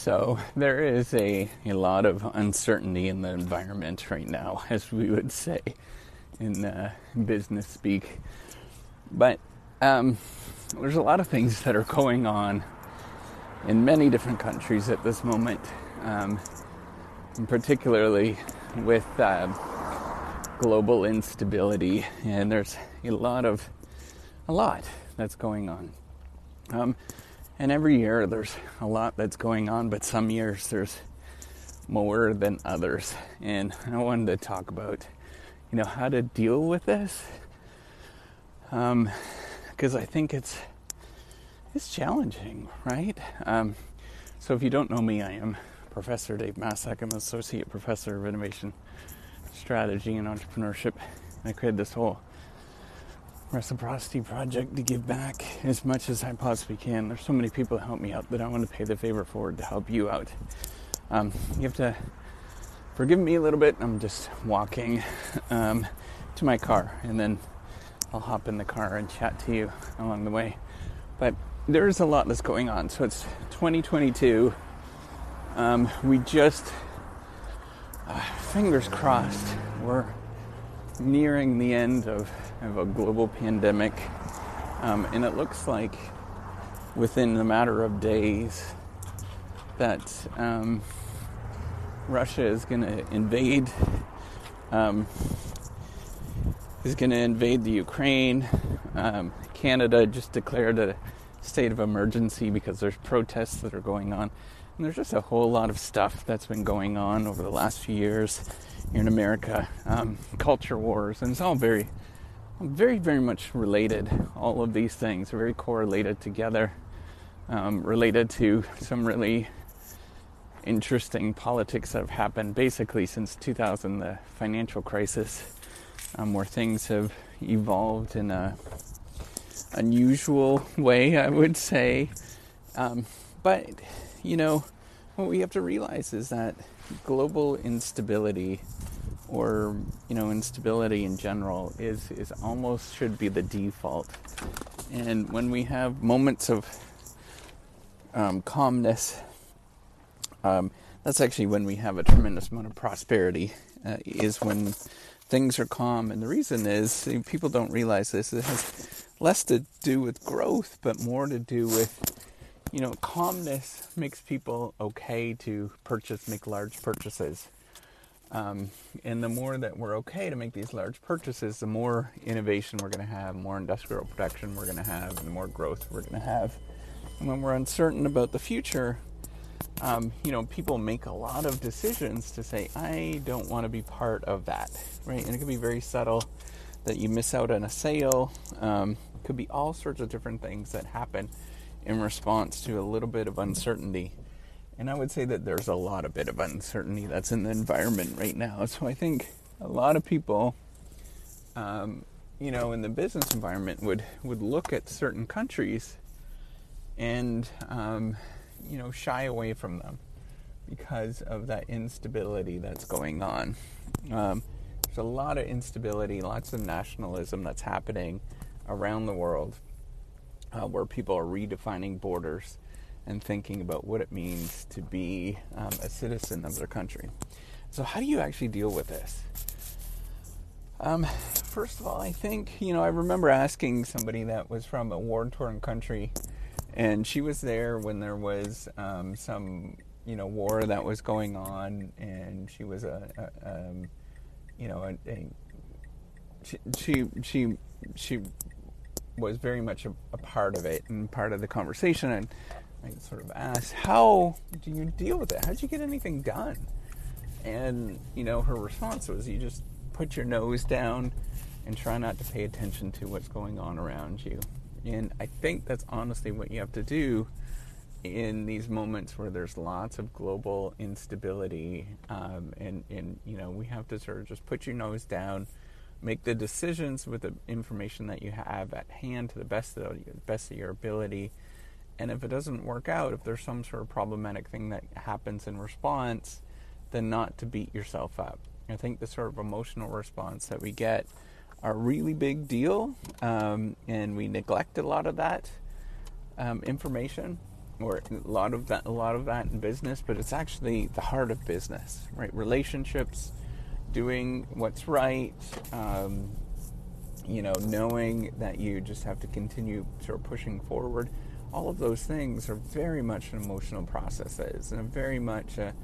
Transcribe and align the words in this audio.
So 0.00 0.38
there 0.56 0.82
is 0.82 1.12
a, 1.12 1.50
a 1.66 1.74
lot 1.74 2.06
of 2.06 2.24
uncertainty 2.34 3.08
in 3.08 3.20
the 3.20 3.28
environment 3.30 4.10
right 4.10 4.26
now, 4.26 4.62
as 4.70 4.90
we 4.90 5.10
would 5.10 5.30
say 5.30 5.60
in 6.38 6.64
uh, 6.64 6.92
business 7.26 7.66
speak. 7.66 8.18
But 9.12 9.38
um, 9.82 10.16
there's 10.80 10.96
a 10.96 11.02
lot 11.02 11.20
of 11.20 11.28
things 11.28 11.62
that 11.62 11.76
are 11.76 11.82
going 11.82 12.26
on 12.26 12.64
in 13.68 13.84
many 13.84 14.08
different 14.08 14.38
countries 14.38 14.88
at 14.88 15.04
this 15.04 15.22
moment, 15.22 15.60
um, 16.04 16.40
particularly 17.46 18.38
with 18.78 19.06
uh, 19.20 19.48
global 20.60 21.04
instability. 21.04 22.06
And 22.24 22.50
there's 22.50 22.74
a 23.04 23.10
lot 23.10 23.44
of 23.44 23.68
a 24.48 24.52
lot 24.52 24.82
that's 25.18 25.34
going 25.34 25.68
on. 25.68 25.90
Um, 26.70 26.96
and 27.60 27.70
every 27.70 27.98
year 27.98 28.26
there's 28.26 28.56
a 28.80 28.86
lot 28.86 29.18
that's 29.18 29.36
going 29.36 29.68
on, 29.68 29.90
but 29.90 30.02
some 30.02 30.30
years 30.30 30.68
there's 30.68 30.96
more 31.88 32.32
than 32.32 32.58
others. 32.64 33.14
And 33.42 33.74
I 33.86 33.98
wanted 33.98 34.28
to 34.28 34.36
talk 34.38 34.70
about, 34.70 35.06
you 35.70 35.76
know, 35.76 35.84
how 35.84 36.08
to 36.08 36.22
deal 36.22 36.62
with 36.62 36.86
this. 36.86 37.22
Um, 38.72 39.10
because 39.72 39.94
I 39.94 40.06
think 40.06 40.32
it's 40.32 40.58
it's 41.74 41.94
challenging, 41.94 42.68
right? 42.86 43.18
Um, 43.44 43.74
so 44.38 44.54
if 44.54 44.62
you 44.62 44.70
don't 44.70 44.88
know 44.90 45.02
me, 45.02 45.20
I 45.20 45.32
am 45.32 45.58
Professor 45.90 46.38
Dave 46.38 46.54
Maslach. 46.54 47.02
I'm 47.02 47.10
an 47.10 47.18
Associate 47.18 47.68
Professor 47.68 48.16
of 48.16 48.26
Innovation 48.26 48.72
Strategy 49.52 50.16
and 50.16 50.26
Entrepreneurship. 50.26 50.94
I 51.44 51.52
created 51.52 51.76
this 51.76 51.92
whole 51.92 52.20
reciprocity 53.52 54.20
project 54.20 54.76
to 54.76 54.82
give 54.82 55.06
back 55.06 55.44
as 55.64 55.84
much 55.84 56.08
as 56.08 56.22
I 56.22 56.32
possibly 56.32 56.76
can. 56.76 57.08
There's 57.08 57.20
so 57.20 57.32
many 57.32 57.50
people 57.50 57.78
that 57.78 57.84
help 57.84 58.00
me 58.00 58.12
out 58.12 58.30
that 58.30 58.40
I 58.40 58.46
want 58.46 58.68
to 58.68 58.72
pay 58.72 58.84
the 58.84 58.96
favor 58.96 59.24
forward 59.24 59.58
to 59.58 59.64
help 59.64 59.90
you 59.90 60.08
out. 60.08 60.28
Um, 61.10 61.32
you 61.56 61.62
have 61.62 61.74
to 61.74 61.96
forgive 62.94 63.18
me 63.18 63.34
a 63.34 63.40
little 63.40 63.58
bit. 63.58 63.76
I'm 63.80 63.98
just 63.98 64.30
walking 64.44 65.02
um, 65.50 65.86
to 66.36 66.44
my 66.44 66.58
car 66.58 66.98
and 67.02 67.18
then 67.18 67.38
I'll 68.12 68.20
hop 68.20 68.46
in 68.46 68.56
the 68.56 68.64
car 68.64 68.96
and 68.96 69.08
chat 69.10 69.38
to 69.40 69.54
you 69.54 69.72
along 69.98 70.24
the 70.24 70.30
way. 70.30 70.56
But 71.18 71.34
there's 71.68 72.00
a 72.00 72.06
lot 72.06 72.28
that's 72.28 72.40
going 72.40 72.68
on. 72.68 72.88
So 72.88 73.04
it's 73.04 73.22
2022. 73.50 74.54
Um, 75.56 75.88
we 76.04 76.18
just, 76.18 76.72
uh, 78.06 78.20
fingers 78.52 78.86
crossed, 78.88 79.56
we're 79.82 80.06
nearing 81.00 81.58
the 81.58 81.74
end 81.74 82.06
of, 82.06 82.30
of 82.62 82.78
a 82.78 82.84
global 82.84 83.28
pandemic. 83.28 83.92
Um, 84.82 85.06
and 85.12 85.24
it 85.24 85.36
looks 85.36 85.66
like 85.68 85.94
within 86.96 87.34
the 87.34 87.44
matter 87.44 87.84
of 87.84 88.00
days 88.00 88.74
that 89.78 90.26
um, 90.36 90.82
Russia 92.08 92.44
is 92.44 92.64
going 92.64 92.82
to 92.82 93.06
invade. 93.14 93.70
Um, 94.72 95.06
is 96.84 96.94
going 96.94 97.10
to 97.10 97.16
invade 97.16 97.64
the 97.64 97.70
Ukraine. 97.70 98.48
Um, 98.94 99.32
Canada 99.52 100.06
just 100.06 100.32
declared 100.32 100.78
a 100.78 100.96
state 101.42 101.72
of 101.72 101.80
emergency 101.80 102.50
because 102.50 102.80
there's 102.80 102.96
protests 102.96 103.56
that 103.56 103.74
are 103.74 103.80
going 103.80 104.12
on. 104.12 104.30
And 104.76 104.84
there's 104.84 104.96
just 104.96 105.12
a 105.12 105.20
whole 105.20 105.50
lot 105.50 105.68
of 105.68 105.78
stuff 105.78 106.24
that's 106.24 106.46
been 106.46 106.64
going 106.64 106.96
on 106.96 107.26
over 107.26 107.42
the 107.42 107.50
last 107.50 107.80
few 107.80 107.94
years 107.94 108.48
here 108.92 109.00
in 109.00 109.08
America, 109.08 109.68
um, 109.84 110.16
culture 110.38 110.78
wars, 110.78 111.22
and 111.22 111.30
it's 111.32 111.40
all 111.40 111.54
very, 111.54 111.86
very, 112.60 112.98
very 112.98 113.20
much 113.20 113.54
related. 113.54 114.10
All 114.36 114.62
of 114.62 114.74
these 114.74 114.94
things 114.94 115.32
are 115.32 115.38
very 115.38 115.54
correlated 115.54 116.20
together, 116.20 116.72
um, 117.48 117.82
related 117.82 118.28
to 118.30 118.64
some 118.78 119.06
really 119.06 119.48
interesting 120.64 121.32
politics 121.32 121.92
that 121.92 122.00
have 122.00 122.10
happened 122.10 122.54
basically 122.54 123.06
since 123.06 123.34
2000, 123.36 124.00
the 124.00 124.18
financial 124.36 124.82
crisis, 124.82 125.54
um, 126.16 126.34
where 126.34 126.44
things 126.44 126.86
have 126.88 127.12
evolved 127.42 128.14
in 128.14 128.30
a 128.30 128.54
unusual 129.72 130.66
way, 130.76 131.16
I 131.16 131.30
would 131.30 131.56
say. 131.56 132.10
Um, 132.76 133.06
but 133.42 133.70
you 134.22 134.36
know, 134.36 134.64
what 135.16 135.28
we 135.28 135.40
have 135.40 135.50
to 135.52 135.62
realize 135.62 136.12
is 136.12 136.28
that 136.28 136.54
global 137.04 137.56
instability 137.56 138.60
or 139.30 139.76
you 140.08 140.14
know 140.14 140.30
instability 140.30 141.04
in 141.04 141.16
general 141.16 141.72
is 141.78 142.10
is 142.12 142.32
almost 142.42 142.94
should 142.94 143.18
be 143.18 143.28
the 143.28 143.42
default 143.42 144.08
and 144.92 145.30
when 145.32 145.50
we 145.50 145.62
have 145.64 146.02
moments 146.02 146.50
of 146.50 146.66
um, 148.14 148.42
calmness 148.42 149.20
um, 150.42 150.70
that's 151.04 151.20
actually 151.20 151.46
when 151.46 151.64
we 151.64 151.76
have 151.76 151.98
a 151.98 152.02
tremendous 152.02 152.48
amount 152.48 152.66
of 152.66 152.74
prosperity 152.74 153.52
uh, 153.84 153.96
is 154.04 154.40
when 154.40 154.72
things 155.28 155.58
are 155.58 155.66
calm 155.66 156.10
and 156.10 156.22
the 156.22 156.26
reason 156.26 156.66
is 156.66 157.08
people 157.26 157.48
don't 157.48 157.70
realize 157.70 158.10
this 158.10 158.32
it 158.32 158.44
has 158.44 159.06
less 159.20 159.44
to 159.44 159.64
do 159.82 160.00
with 160.00 160.24
growth 160.24 160.78
but 160.82 161.00
more 161.00 161.26
to 161.26 161.38
do 161.38 161.66
with 161.68 162.20
you 162.72 162.80
know, 162.80 162.92
calmness 163.00 163.88
makes 163.96 164.20
people 164.20 164.74
okay 164.80 165.34
to 165.34 165.72
purchase, 165.82 166.28
make 166.28 166.46
large 166.46 166.80
purchases. 166.82 167.48
Um, 168.32 168.70
and 169.04 169.22
the 169.22 169.28
more 169.28 169.58
that 169.58 169.76
we're 169.76 169.96
okay 169.98 170.30
to 170.30 170.36
make 170.36 170.52
these 170.52 170.72
large 170.72 171.02
purchases, 171.02 171.58
the 171.58 171.66
more 171.66 172.12
innovation 172.24 172.78
we're 172.80 172.90
going 172.90 173.06
to 173.06 173.12
have, 173.12 173.34
more 173.34 173.58
industrial 173.58 174.04
production 174.04 174.54
we're 174.54 174.66
going 174.66 174.76
to 174.76 174.84
have, 174.84 175.16
and 175.18 175.26
the 175.26 175.30
more 175.30 175.48
growth 175.48 175.90
we're 175.90 176.02
going 176.02 176.14
to 176.14 176.20
have. 176.20 176.56
And 177.18 177.28
when 177.28 177.42
we're 177.42 177.54
uncertain 177.54 178.06
about 178.06 178.30
the 178.30 178.38
future, 178.38 178.98
um, 179.82 180.12
you 180.24 180.30
know, 180.30 180.44
people 180.44 180.78
make 180.78 181.06
a 181.06 181.12
lot 181.12 181.44
of 181.44 181.60
decisions 181.60 182.30
to 182.32 182.42
say, 182.42 182.68
I 182.76 183.20
don't 183.24 183.48
want 183.48 183.64
to 183.64 183.68
be 183.68 183.82
part 183.82 184.24
of 184.24 184.44
that, 184.44 184.70
right? 185.04 185.24
And 185.24 185.34
it 185.34 185.38
can 185.38 185.48
be 185.48 185.56
very 185.56 185.80
subtle 185.80 186.24
that 186.84 186.98
you 186.98 187.08
miss 187.08 187.34
out 187.34 187.50
on 187.50 187.64
a 187.64 187.68
sale. 187.68 188.32
Um, 188.60 188.96
could 189.24 189.36
be 189.36 189.48
all 189.48 189.72
sorts 189.72 190.00
of 190.00 190.08
different 190.08 190.40
things 190.40 190.72
that 190.72 190.86
happen 190.86 191.28
in 191.84 192.00
response 192.00 192.62
to 192.62 192.78
a 192.78 192.82
little 192.82 193.08
bit 193.08 193.26
of 193.26 193.38
uncertainty. 193.38 194.12
And 194.80 194.88
I 194.88 194.94
would 194.94 195.10
say 195.10 195.26
that 195.26 195.44
there's 195.44 195.68
a 195.68 195.74
lot 195.74 196.06
of 196.06 196.14
bit 196.14 196.26
of 196.26 196.40
uncertainty 196.40 197.04
that's 197.04 197.32
in 197.32 197.42
the 197.42 197.50
environment 197.50 198.16
right 198.18 198.34
now. 198.34 198.64
So 198.66 198.86
I 198.86 198.94
think 198.94 199.28
a 199.60 199.68
lot 199.68 199.94
of 199.94 200.06
people, 200.06 200.54
um, 201.54 202.06
you 202.38 202.50
know, 202.50 202.72
in 202.72 202.80
the 202.80 202.88
business 202.88 203.30
environment 203.34 203.82
would 203.82 204.02
would 204.22 204.40
look 204.40 204.72
at 204.72 204.88
certain 204.88 205.26
countries 205.26 205.98
and 206.96 207.46
um, 207.68 208.16
you 208.70 208.78
know 208.78 208.90
shy 208.90 209.24
away 209.24 209.52
from 209.52 209.80
them 209.80 209.98
because 210.66 211.20
of 211.20 211.48
that 211.48 211.64
instability 211.68 212.56
that's 212.56 212.86
going 212.86 213.22
on. 213.22 213.56
Um, 214.10 214.42
there's 214.86 214.96
a 214.96 215.02
lot 215.02 215.36
of 215.36 215.44
instability, 215.46 216.22
lots 216.22 216.54
of 216.54 216.60
nationalism 216.60 217.44
that's 217.44 217.60
happening 217.60 218.22
around 218.66 219.04
the 219.04 219.14
world 219.14 219.56
uh, 220.54 220.66
where 220.66 220.86
people 220.86 221.18
are 221.18 221.24
redefining 221.24 222.00
borders 222.00 222.56
and 223.06 223.22
thinking 223.22 223.60
about 223.60 223.86
what 223.86 224.00
it 224.00 224.12
means 224.12 224.66
to 224.70 224.82
be 224.82 225.38
um, 225.56 225.70
a 225.82 225.88
citizen 225.88 226.44
of 226.44 226.56
their 226.56 226.66
country. 226.66 227.08
So, 227.70 227.82
how 227.82 228.00
do 228.00 228.06
you 228.06 228.20
actually 228.20 228.48
deal 228.48 228.70
with 228.70 228.88
this? 228.88 229.22
Um, 230.80 231.04
first 231.04 231.78
of 231.80 231.86
all, 231.86 232.00
I 232.00 232.12
think, 232.12 232.52
you 232.60 232.72
know, 232.72 232.82
I 232.82 232.88
remember 232.88 233.28
asking 233.28 233.84
somebody 233.84 234.24
that 234.24 234.48
was 234.48 234.64
from 234.64 234.92
a 234.92 234.98
war 234.98 235.28
torn 235.28 235.60
country, 235.60 236.12
and 236.74 237.06
she 237.06 237.20
was 237.20 237.40
there 237.40 237.78
when 237.78 238.00
there 238.00 238.16
was 238.16 238.68
um, 238.78 239.14
some, 239.14 239.76
you 240.06 240.16
know, 240.16 240.26
war 240.26 240.62
that 240.62 240.84
was 240.84 241.00
going 241.00 241.36
on, 241.36 241.92
and 241.98 242.50
she 242.50 242.64
was 242.64 242.84
a, 242.84 243.10
a 243.18 243.48
um, 243.48 243.84
you 244.58 244.68
know, 244.68 244.82
a, 244.82 245.10
a 245.10 245.26
she, 246.42 246.58
she, 246.76 247.06
she, 247.22 247.56
she 247.94 248.20
was 249.16 249.36
very 249.36 249.60
much 249.60 249.86
a, 249.86 249.92
a, 250.12 250.18
part 250.18 250.56
of 250.56 250.64
it 250.64 250.84
and 250.88 251.10
part 251.10 251.32
of 251.32 251.40
the 251.40 251.46
conversation. 251.46 252.10
And 252.10 252.28
I 252.84 252.90
sort 253.00 253.22
of 253.22 253.30
asked, 253.34 253.72
"How 253.72 254.36
do 254.62 254.70
you 254.70 254.86
deal 254.86 255.18
with 255.18 255.32
it? 255.32 255.44
How 255.44 255.52
did 255.52 255.62
you 255.62 255.68
get 255.68 255.80
anything 255.80 256.22
done?" 256.22 256.56
And 257.44 257.98
you 258.14 258.24
know, 258.24 258.42
her 258.42 258.54
response 258.54 259.08
was, 259.08 259.28
"You 259.28 259.38
just 259.38 259.62
put 259.92 260.16
your 260.16 260.24
nose 260.24 260.64
down 260.64 261.12
and 261.66 261.76
try 261.76 261.98
not 261.98 262.18
to 262.18 262.24
pay 262.24 262.44
attention 262.44 262.92
to 262.92 263.06
what's 263.06 263.28
going 263.28 263.58
on 263.58 263.78
around 263.78 264.24
you." 264.24 264.40
And 264.84 265.12
I 265.20 265.26
think 265.26 265.66
that's 265.66 265.84
honestly 265.88 266.30
what 266.30 266.50
you 266.50 266.60
have 266.60 266.72
to 266.72 266.82
do 266.82 267.26
in 268.02 268.46
these 268.46 268.68
moments 268.68 269.18
where 269.18 269.28
there's 269.28 269.58
lots 269.58 269.98
of 269.98 270.12
global 270.14 270.74
instability, 270.78 271.86
um, 272.08 272.52
and 272.56 272.84
and 272.88 273.18
you 273.24 273.36
know, 273.36 273.50
we 273.50 273.66
have 273.66 273.88
to 273.88 273.98
sort 273.98 274.18
of 274.18 274.26
just 274.26 274.44
put 274.46 274.66
your 274.66 274.74
nose 274.74 275.04
down 275.04 275.46
make 276.02 276.24
the 276.24 276.34
decisions 276.34 277.06
with 277.06 277.22
the 277.22 277.34
information 277.46 278.06
that 278.06 278.22
you 278.22 278.30
have 278.30 278.72
at 278.72 278.88
hand 278.90 279.30
to 279.30 279.38
the 279.38 279.44
best 279.44 279.76
of 279.76 280.04
the 280.04 280.12
best 280.26 280.50
of 280.50 280.56
your 280.56 280.70
ability. 280.70 281.30
And 282.00 282.10
if 282.10 282.24
it 282.24 282.28
doesn't 282.28 282.64
work 282.64 282.88
out, 282.88 283.12
if 283.12 283.24
there's 283.24 283.42
some 283.42 283.62
sort 283.62 283.82
of 283.82 283.88
problematic 283.90 284.48
thing 284.48 284.70
that 284.70 284.84
happens 284.96 285.46
in 285.46 285.58
response, 285.58 286.40
then 286.92 287.10
not 287.10 287.36
to 287.38 287.46
beat 287.46 287.74
yourself 287.74 288.18
up. 288.18 288.38
I 288.70 288.76
think 288.76 289.00
the 289.00 289.06
sort 289.06 289.28
of 289.28 289.38
emotional 289.38 289.90
response 289.90 290.46
that 290.46 290.62
we 290.62 290.72
get 290.72 291.04
are 291.62 291.74
really 291.74 292.14
big 292.14 292.48
deal, 292.48 292.94
um, 293.20 293.76
and 293.86 294.16
we 294.16 294.28
neglect 294.28 294.78
a 294.78 294.82
lot 294.82 295.06
of 295.06 295.16
that 295.16 295.50
um, 296.38 296.62
information. 296.64 297.38
or 297.80 298.02
a 298.10 298.28
lot 298.28 298.54
of 298.54 298.66
that, 298.68 298.86
a 298.86 298.90
lot 298.90 299.16
of 299.16 299.24
that 299.24 299.46
in 299.46 299.58
business, 299.58 300.02
but 300.06 300.16
it's 300.18 300.32
actually 300.32 300.86
the 300.94 301.00
heart 301.00 301.30
of 301.30 301.44
business, 301.46 302.06
right? 302.14 302.32
Relationships, 302.34 303.32
doing 303.92 304.46
what's 304.54 304.86
right, 304.86 305.32
um, 305.72 306.30
you 307.26 307.42
know, 307.42 307.54
knowing 307.60 308.34
that 308.38 308.60
you 308.60 308.80
just 308.80 309.04
have 309.04 309.18
to 309.20 309.26
continue 309.28 309.84
sort 310.04 310.18
of 310.18 310.24
pushing 310.24 310.60
forward. 310.60 311.08
All 311.52 311.68
of 311.68 311.78
those 311.78 312.02
things 312.02 312.48
are 312.48 312.54
very 312.54 313.02
much 313.02 313.32
an 313.32 313.42
emotional 313.42 313.82
processes 313.82 314.72
and 314.72 314.92
very 314.92 315.18
much, 315.18 315.58
a, 315.58 315.74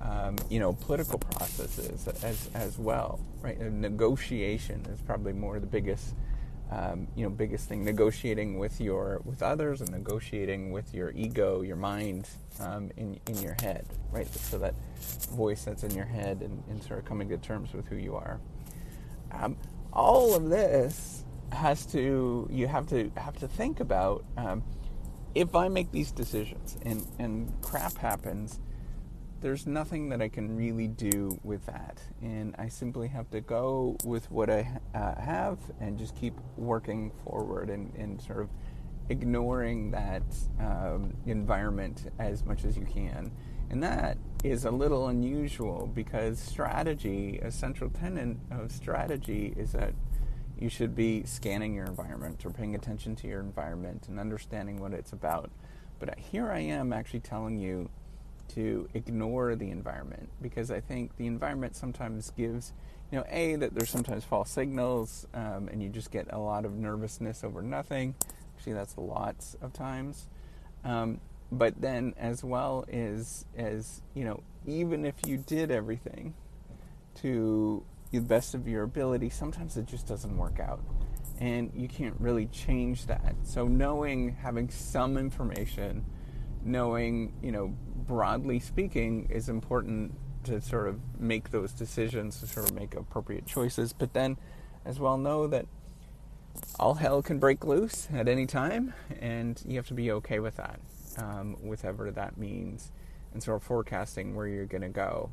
um, 0.00 0.36
you 0.48 0.60
know, 0.60 0.72
political 0.72 1.18
processes 1.18 2.06
as 2.22 2.50
as 2.54 2.78
well, 2.78 3.20
right? 3.42 3.58
And 3.58 3.80
negotiation 3.80 4.86
is 4.86 5.00
probably 5.00 5.32
more 5.32 5.58
the 5.58 5.66
biggest 5.66 6.14
um, 6.70 7.08
you 7.16 7.24
know 7.24 7.30
biggest 7.30 7.68
thing. 7.68 7.84
Negotiating 7.84 8.58
with 8.58 8.80
your 8.80 9.20
with 9.24 9.42
others 9.42 9.80
and 9.80 9.90
negotiating 9.90 10.70
with 10.70 10.94
your 10.94 11.10
ego 11.16 11.62
your 11.62 11.76
mind 11.76 12.28
um, 12.60 12.90
in, 12.96 13.18
in 13.26 13.42
your 13.42 13.56
head 13.60 13.86
right? 14.10 14.32
So 14.34 14.58
that 14.58 14.74
voice 15.30 15.64
that's 15.64 15.84
in 15.84 15.94
your 15.94 16.06
head 16.06 16.40
and, 16.42 16.62
and 16.68 16.82
sort 16.82 16.98
of 16.98 17.04
coming 17.04 17.28
to 17.28 17.38
terms 17.38 17.72
with 17.72 17.86
who 17.88 17.96
you 17.96 18.16
are. 18.16 18.40
Um, 19.32 19.56
all 19.92 20.34
of 20.34 20.48
this 20.48 21.24
has 21.52 21.86
to 21.86 22.46
you 22.50 22.66
have 22.66 22.86
to 22.88 23.10
have 23.16 23.38
to 23.38 23.48
think 23.48 23.80
about 23.80 24.24
um, 24.36 24.62
if 25.38 25.54
I 25.54 25.68
make 25.68 25.92
these 25.92 26.10
decisions 26.10 26.76
and 26.82 27.06
and 27.18 27.52
crap 27.62 27.96
happens 27.96 28.58
there's 29.40 29.66
nothing 29.66 30.08
that 30.08 30.20
I 30.20 30.28
can 30.28 30.56
really 30.56 30.88
do 30.88 31.38
with 31.44 31.64
that. 31.66 32.00
And 32.20 32.56
I 32.58 32.68
simply 32.68 33.06
have 33.08 33.30
to 33.30 33.40
go 33.40 33.96
with 34.04 34.28
what 34.30 34.50
I 34.50 34.80
uh, 34.94 35.14
have 35.20 35.58
and 35.80 35.96
just 35.96 36.16
keep 36.16 36.34
working 36.56 37.12
forward 37.24 37.70
and, 37.70 37.94
and 37.94 38.20
sort 38.20 38.40
of 38.40 38.48
ignoring 39.08 39.92
that 39.92 40.24
um, 40.58 41.14
environment 41.24 42.10
as 42.18 42.44
much 42.44 42.64
as 42.64 42.76
you 42.76 42.84
can. 42.84 43.30
And 43.70 43.82
that 43.82 44.18
is 44.42 44.64
a 44.64 44.70
little 44.70 45.08
unusual 45.08 45.88
because 45.94 46.40
strategy, 46.40 47.38
a 47.40 47.52
central 47.52 47.90
tenet 47.90 48.36
of 48.50 48.72
strategy, 48.72 49.54
is 49.56 49.72
that 49.72 49.92
you 50.58 50.68
should 50.68 50.94
be 50.94 51.22
scanning 51.24 51.74
your 51.74 51.86
environment 51.86 52.44
or 52.44 52.50
paying 52.50 52.74
attention 52.74 53.14
to 53.16 53.28
your 53.28 53.40
environment 53.40 54.06
and 54.08 54.18
understanding 54.18 54.80
what 54.80 54.92
it's 54.92 55.12
about. 55.12 55.50
But 55.98 56.18
here 56.18 56.50
I 56.50 56.60
am 56.60 56.92
actually 56.92 57.20
telling 57.20 57.58
you 57.58 57.88
to 58.48 58.88
ignore 58.94 59.54
the 59.54 59.70
environment 59.70 60.28
because 60.40 60.70
I 60.70 60.80
think 60.80 61.16
the 61.16 61.26
environment 61.26 61.76
sometimes 61.76 62.30
gives, 62.30 62.72
you 63.10 63.18
know, 63.18 63.24
A, 63.28 63.56
that 63.56 63.74
there's 63.74 63.90
sometimes 63.90 64.24
false 64.24 64.50
signals 64.50 65.26
um, 65.34 65.68
and 65.70 65.82
you 65.82 65.88
just 65.88 66.10
get 66.10 66.26
a 66.32 66.38
lot 66.38 66.64
of 66.64 66.72
nervousness 66.74 67.44
over 67.44 67.62
nothing. 67.62 68.14
Actually, 68.56 68.72
that's 68.72 68.96
lots 68.98 69.56
of 69.60 69.72
times. 69.72 70.26
Um, 70.84 71.20
but 71.50 71.80
then, 71.80 72.14
as 72.18 72.44
well 72.44 72.84
as, 72.92 73.46
as, 73.56 74.02
you 74.14 74.24
know, 74.24 74.42
even 74.66 75.04
if 75.04 75.14
you 75.26 75.38
did 75.38 75.70
everything 75.70 76.34
to 77.16 77.84
the 78.10 78.20
best 78.20 78.54
of 78.54 78.66
your 78.66 78.82
ability, 78.82 79.30
sometimes 79.30 79.76
it 79.76 79.86
just 79.86 80.06
doesn't 80.06 80.36
work 80.36 80.60
out. 80.60 80.80
And 81.40 81.70
you 81.74 81.88
can't 81.88 82.16
really 82.18 82.46
change 82.46 83.06
that. 83.06 83.34
So, 83.44 83.68
knowing, 83.68 84.36
having 84.42 84.70
some 84.70 85.16
information, 85.16 86.04
knowing, 86.64 87.32
you 87.42 87.52
know, 87.52 87.74
broadly 87.94 88.58
speaking, 88.58 89.28
is 89.30 89.48
important 89.48 90.14
to 90.44 90.60
sort 90.60 90.88
of 90.88 90.98
make 91.20 91.50
those 91.50 91.72
decisions, 91.72 92.40
to 92.40 92.46
sort 92.46 92.70
of 92.70 92.74
make 92.74 92.94
appropriate 92.94 93.46
choices. 93.46 93.92
But 93.92 94.14
then, 94.14 94.36
as 94.84 94.98
well, 94.98 95.16
know 95.16 95.46
that 95.46 95.66
all 96.80 96.94
hell 96.94 97.22
can 97.22 97.38
break 97.38 97.64
loose 97.64 98.08
at 98.12 98.26
any 98.26 98.46
time, 98.46 98.94
and 99.20 99.62
you 99.64 99.76
have 99.76 99.86
to 99.88 99.94
be 99.94 100.10
okay 100.10 100.40
with 100.40 100.56
that, 100.56 100.80
um, 101.18 101.56
whatever 101.60 102.10
that 102.10 102.36
means, 102.36 102.90
and 103.32 103.40
sort 103.40 103.58
of 103.58 103.62
forecasting 103.62 104.34
where 104.34 104.48
you're 104.48 104.66
going 104.66 104.82
to 104.82 104.88
go. 104.88 105.30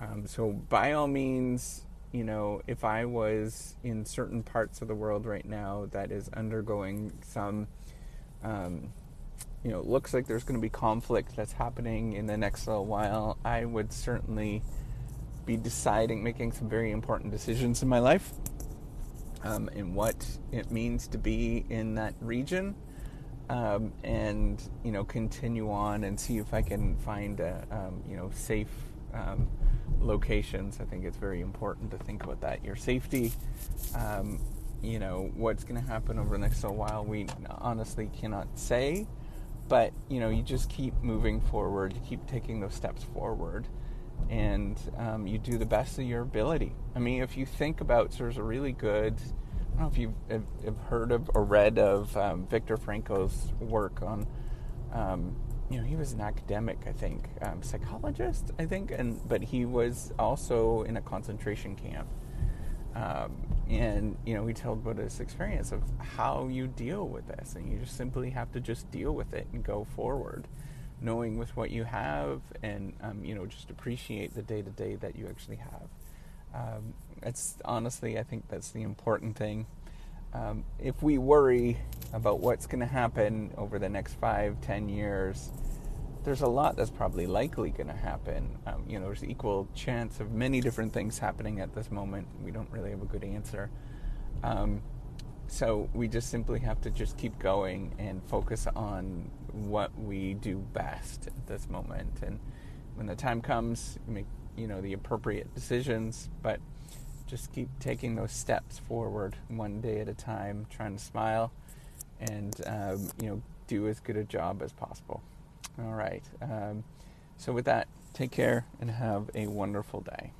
Um, 0.00 0.26
so, 0.26 0.50
by 0.50 0.92
all 0.92 1.06
means, 1.06 1.86
you 2.14 2.22
know, 2.22 2.62
if 2.68 2.84
I 2.84 3.04
was 3.04 3.74
in 3.82 4.06
certain 4.06 4.44
parts 4.44 4.80
of 4.80 4.88
the 4.88 4.94
world 4.94 5.26
right 5.26 5.44
now 5.44 5.88
that 5.90 6.12
is 6.12 6.30
undergoing 6.32 7.12
some 7.22 7.66
um, 8.44 8.92
you 9.64 9.70
know, 9.70 9.80
looks 9.80 10.14
like 10.14 10.26
there's 10.26 10.44
going 10.44 10.60
to 10.60 10.62
be 10.62 10.68
conflict 10.68 11.34
that's 11.34 11.52
happening 11.52 12.12
in 12.12 12.26
the 12.26 12.36
next 12.36 12.68
little 12.68 12.84
while, 12.84 13.36
I 13.44 13.64
would 13.64 13.92
certainly 13.92 14.62
be 15.44 15.56
deciding, 15.56 16.22
making 16.22 16.52
some 16.52 16.68
very 16.68 16.92
important 16.92 17.32
decisions 17.32 17.82
in 17.82 17.88
my 17.88 17.98
life 17.98 18.30
um, 19.42 19.68
and 19.74 19.96
what 19.96 20.24
it 20.52 20.70
means 20.70 21.08
to 21.08 21.18
be 21.18 21.64
in 21.68 21.96
that 21.96 22.14
region. 22.20 22.76
Um, 23.50 23.92
and 24.04 24.62
you 24.84 24.92
know, 24.92 25.04
continue 25.04 25.70
on 25.70 26.04
and 26.04 26.18
see 26.18 26.38
if 26.38 26.54
I 26.54 26.62
can 26.62 26.96
find 26.98 27.40
a, 27.40 27.66
um, 27.70 28.02
you 28.08 28.16
know 28.16 28.30
safe 28.32 28.70
um, 29.12 29.48
locations. 30.00 30.80
I 30.80 30.84
think 30.84 31.04
it's 31.04 31.16
very 31.16 31.40
important 31.40 31.90
to 31.92 31.98
think 31.98 32.24
about 32.24 32.40
that. 32.42 32.64
Your 32.64 32.76
safety, 32.76 33.32
um, 33.96 34.40
you 34.82 34.98
know, 34.98 35.30
what's 35.34 35.64
going 35.64 35.80
to 35.80 35.86
happen 35.86 36.18
over 36.18 36.30
the 36.30 36.38
next 36.38 36.62
little 36.62 36.76
while, 36.76 37.04
we 37.04 37.26
honestly 37.60 38.10
cannot 38.18 38.46
say 38.58 39.06
but 39.68 39.92
you 40.08 40.20
know 40.20 40.28
you 40.28 40.42
just 40.42 40.68
keep 40.68 40.94
moving 41.02 41.40
forward 41.40 41.92
you 41.94 42.00
keep 42.06 42.26
taking 42.26 42.60
those 42.60 42.74
steps 42.74 43.04
forward 43.14 43.66
and 44.30 44.78
um, 44.98 45.26
you 45.26 45.38
do 45.38 45.58
the 45.58 45.66
best 45.66 45.98
of 45.98 46.04
your 46.04 46.22
ability 46.22 46.74
i 46.94 46.98
mean 46.98 47.22
if 47.22 47.36
you 47.36 47.46
think 47.46 47.80
about 47.80 48.12
so 48.12 48.18
there's 48.18 48.36
a 48.36 48.42
really 48.42 48.72
good 48.72 49.14
i 49.18 49.80
don't 49.80 49.80
know 49.80 49.88
if 49.88 49.98
you've 49.98 50.78
heard 50.88 51.12
of 51.12 51.30
or 51.34 51.44
read 51.44 51.78
of 51.78 52.16
um, 52.16 52.46
viktor 52.46 52.76
frankl's 52.76 53.52
work 53.60 54.02
on 54.02 54.26
um, 54.92 55.34
you 55.74 55.80
know 55.80 55.86
he 55.86 55.96
was 55.96 56.12
an 56.12 56.20
academic 56.20 56.78
i 56.86 56.92
think 56.92 57.28
um, 57.42 57.62
psychologist 57.62 58.52
i 58.58 58.64
think 58.64 58.90
and 58.90 59.20
but 59.28 59.42
he 59.42 59.64
was 59.64 60.12
also 60.18 60.82
in 60.82 60.96
a 60.96 61.00
concentration 61.00 61.74
camp 61.74 62.08
um, 62.94 63.32
and 63.68 64.16
you 64.24 64.34
know, 64.34 64.46
he 64.46 64.54
told 64.54 64.78
about 64.78 64.98
his 64.98 65.20
experience 65.20 65.72
of 65.72 65.82
how 65.98 66.48
you 66.48 66.66
deal 66.66 67.08
with 67.08 67.26
this, 67.26 67.54
and 67.56 67.70
you 67.70 67.78
just 67.78 67.96
simply 67.96 68.30
have 68.30 68.52
to 68.52 68.60
just 68.60 68.90
deal 68.90 69.12
with 69.12 69.34
it 69.34 69.46
and 69.52 69.64
go 69.64 69.84
forward, 69.96 70.46
knowing 71.00 71.36
with 71.36 71.56
what 71.56 71.70
you 71.70 71.84
have, 71.84 72.40
and 72.62 72.92
um, 73.02 73.24
you 73.24 73.34
know, 73.34 73.46
just 73.46 73.70
appreciate 73.70 74.34
the 74.34 74.42
day 74.42 74.62
to 74.62 74.70
day 74.70 74.94
that 74.96 75.16
you 75.16 75.26
actually 75.26 75.56
have. 75.56 75.88
Um, 76.54 76.94
it's 77.22 77.56
honestly, 77.64 78.18
I 78.18 78.22
think 78.22 78.44
that's 78.48 78.70
the 78.70 78.82
important 78.82 79.36
thing. 79.36 79.66
Um, 80.34 80.64
if 80.80 81.00
we 81.02 81.18
worry 81.18 81.78
about 82.12 82.40
what's 82.40 82.66
going 82.66 82.80
to 82.80 82.86
happen 82.86 83.52
over 83.56 83.78
the 83.78 83.88
next 83.88 84.14
five, 84.14 84.60
ten 84.60 84.88
years, 84.88 85.50
there's 86.24 86.42
a 86.42 86.48
lot 86.48 86.76
that's 86.76 86.90
probably 86.90 87.26
likely 87.26 87.70
going 87.70 87.86
to 87.86 87.92
happen. 87.92 88.58
Um, 88.66 88.84
you 88.88 88.98
know, 88.98 89.06
there's 89.06 89.24
equal 89.24 89.68
chance 89.74 90.20
of 90.20 90.32
many 90.32 90.60
different 90.60 90.92
things 90.92 91.18
happening 91.18 91.60
at 91.60 91.74
this 91.74 91.90
moment. 91.90 92.26
We 92.42 92.50
don't 92.50 92.70
really 92.70 92.90
have 92.90 93.02
a 93.02 93.06
good 93.06 93.22
answer. 93.24 93.70
Um, 94.42 94.82
so 95.46 95.88
we 95.92 96.08
just 96.08 96.30
simply 96.30 96.60
have 96.60 96.80
to 96.80 96.90
just 96.90 97.16
keep 97.16 97.38
going 97.38 97.94
and 97.98 98.22
focus 98.24 98.66
on 98.74 99.30
what 99.52 99.96
we 99.98 100.34
do 100.34 100.58
best 100.72 101.28
at 101.28 101.46
this 101.46 101.68
moment. 101.68 102.22
And 102.22 102.40
when 102.96 103.06
the 103.06 103.14
time 103.14 103.40
comes, 103.40 103.98
make 104.08 104.26
you 104.56 104.66
know 104.66 104.80
the 104.80 104.92
appropriate 104.92 105.54
decisions, 105.54 106.30
but 106.42 106.60
just 107.26 107.52
keep 107.52 107.68
taking 107.80 108.14
those 108.14 108.32
steps 108.32 108.78
forward 108.78 109.36
one 109.48 109.80
day 109.80 110.00
at 110.00 110.08
a 110.08 110.14
time, 110.14 110.66
trying 110.70 110.96
to 110.96 111.02
smile 111.02 111.52
and 112.20 112.60
um, 112.66 113.10
you 113.20 113.28
know 113.28 113.42
do 113.66 113.88
as 113.88 114.00
good 114.00 114.16
a 114.16 114.24
job 114.24 114.62
as 114.62 114.72
possible. 114.72 115.22
All 115.78 115.94
right. 115.94 116.22
Um, 116.42 116.84
so, 117.36 117.52
with 117.52 117.64
that, 117.64 117.88
take 118.12 118.30
care 118.30 118.66
and 118.80 118.90
have 118.90 119.30
a 119.34 119.46
wonderful 119.46 120.00
day. 120.02 120.34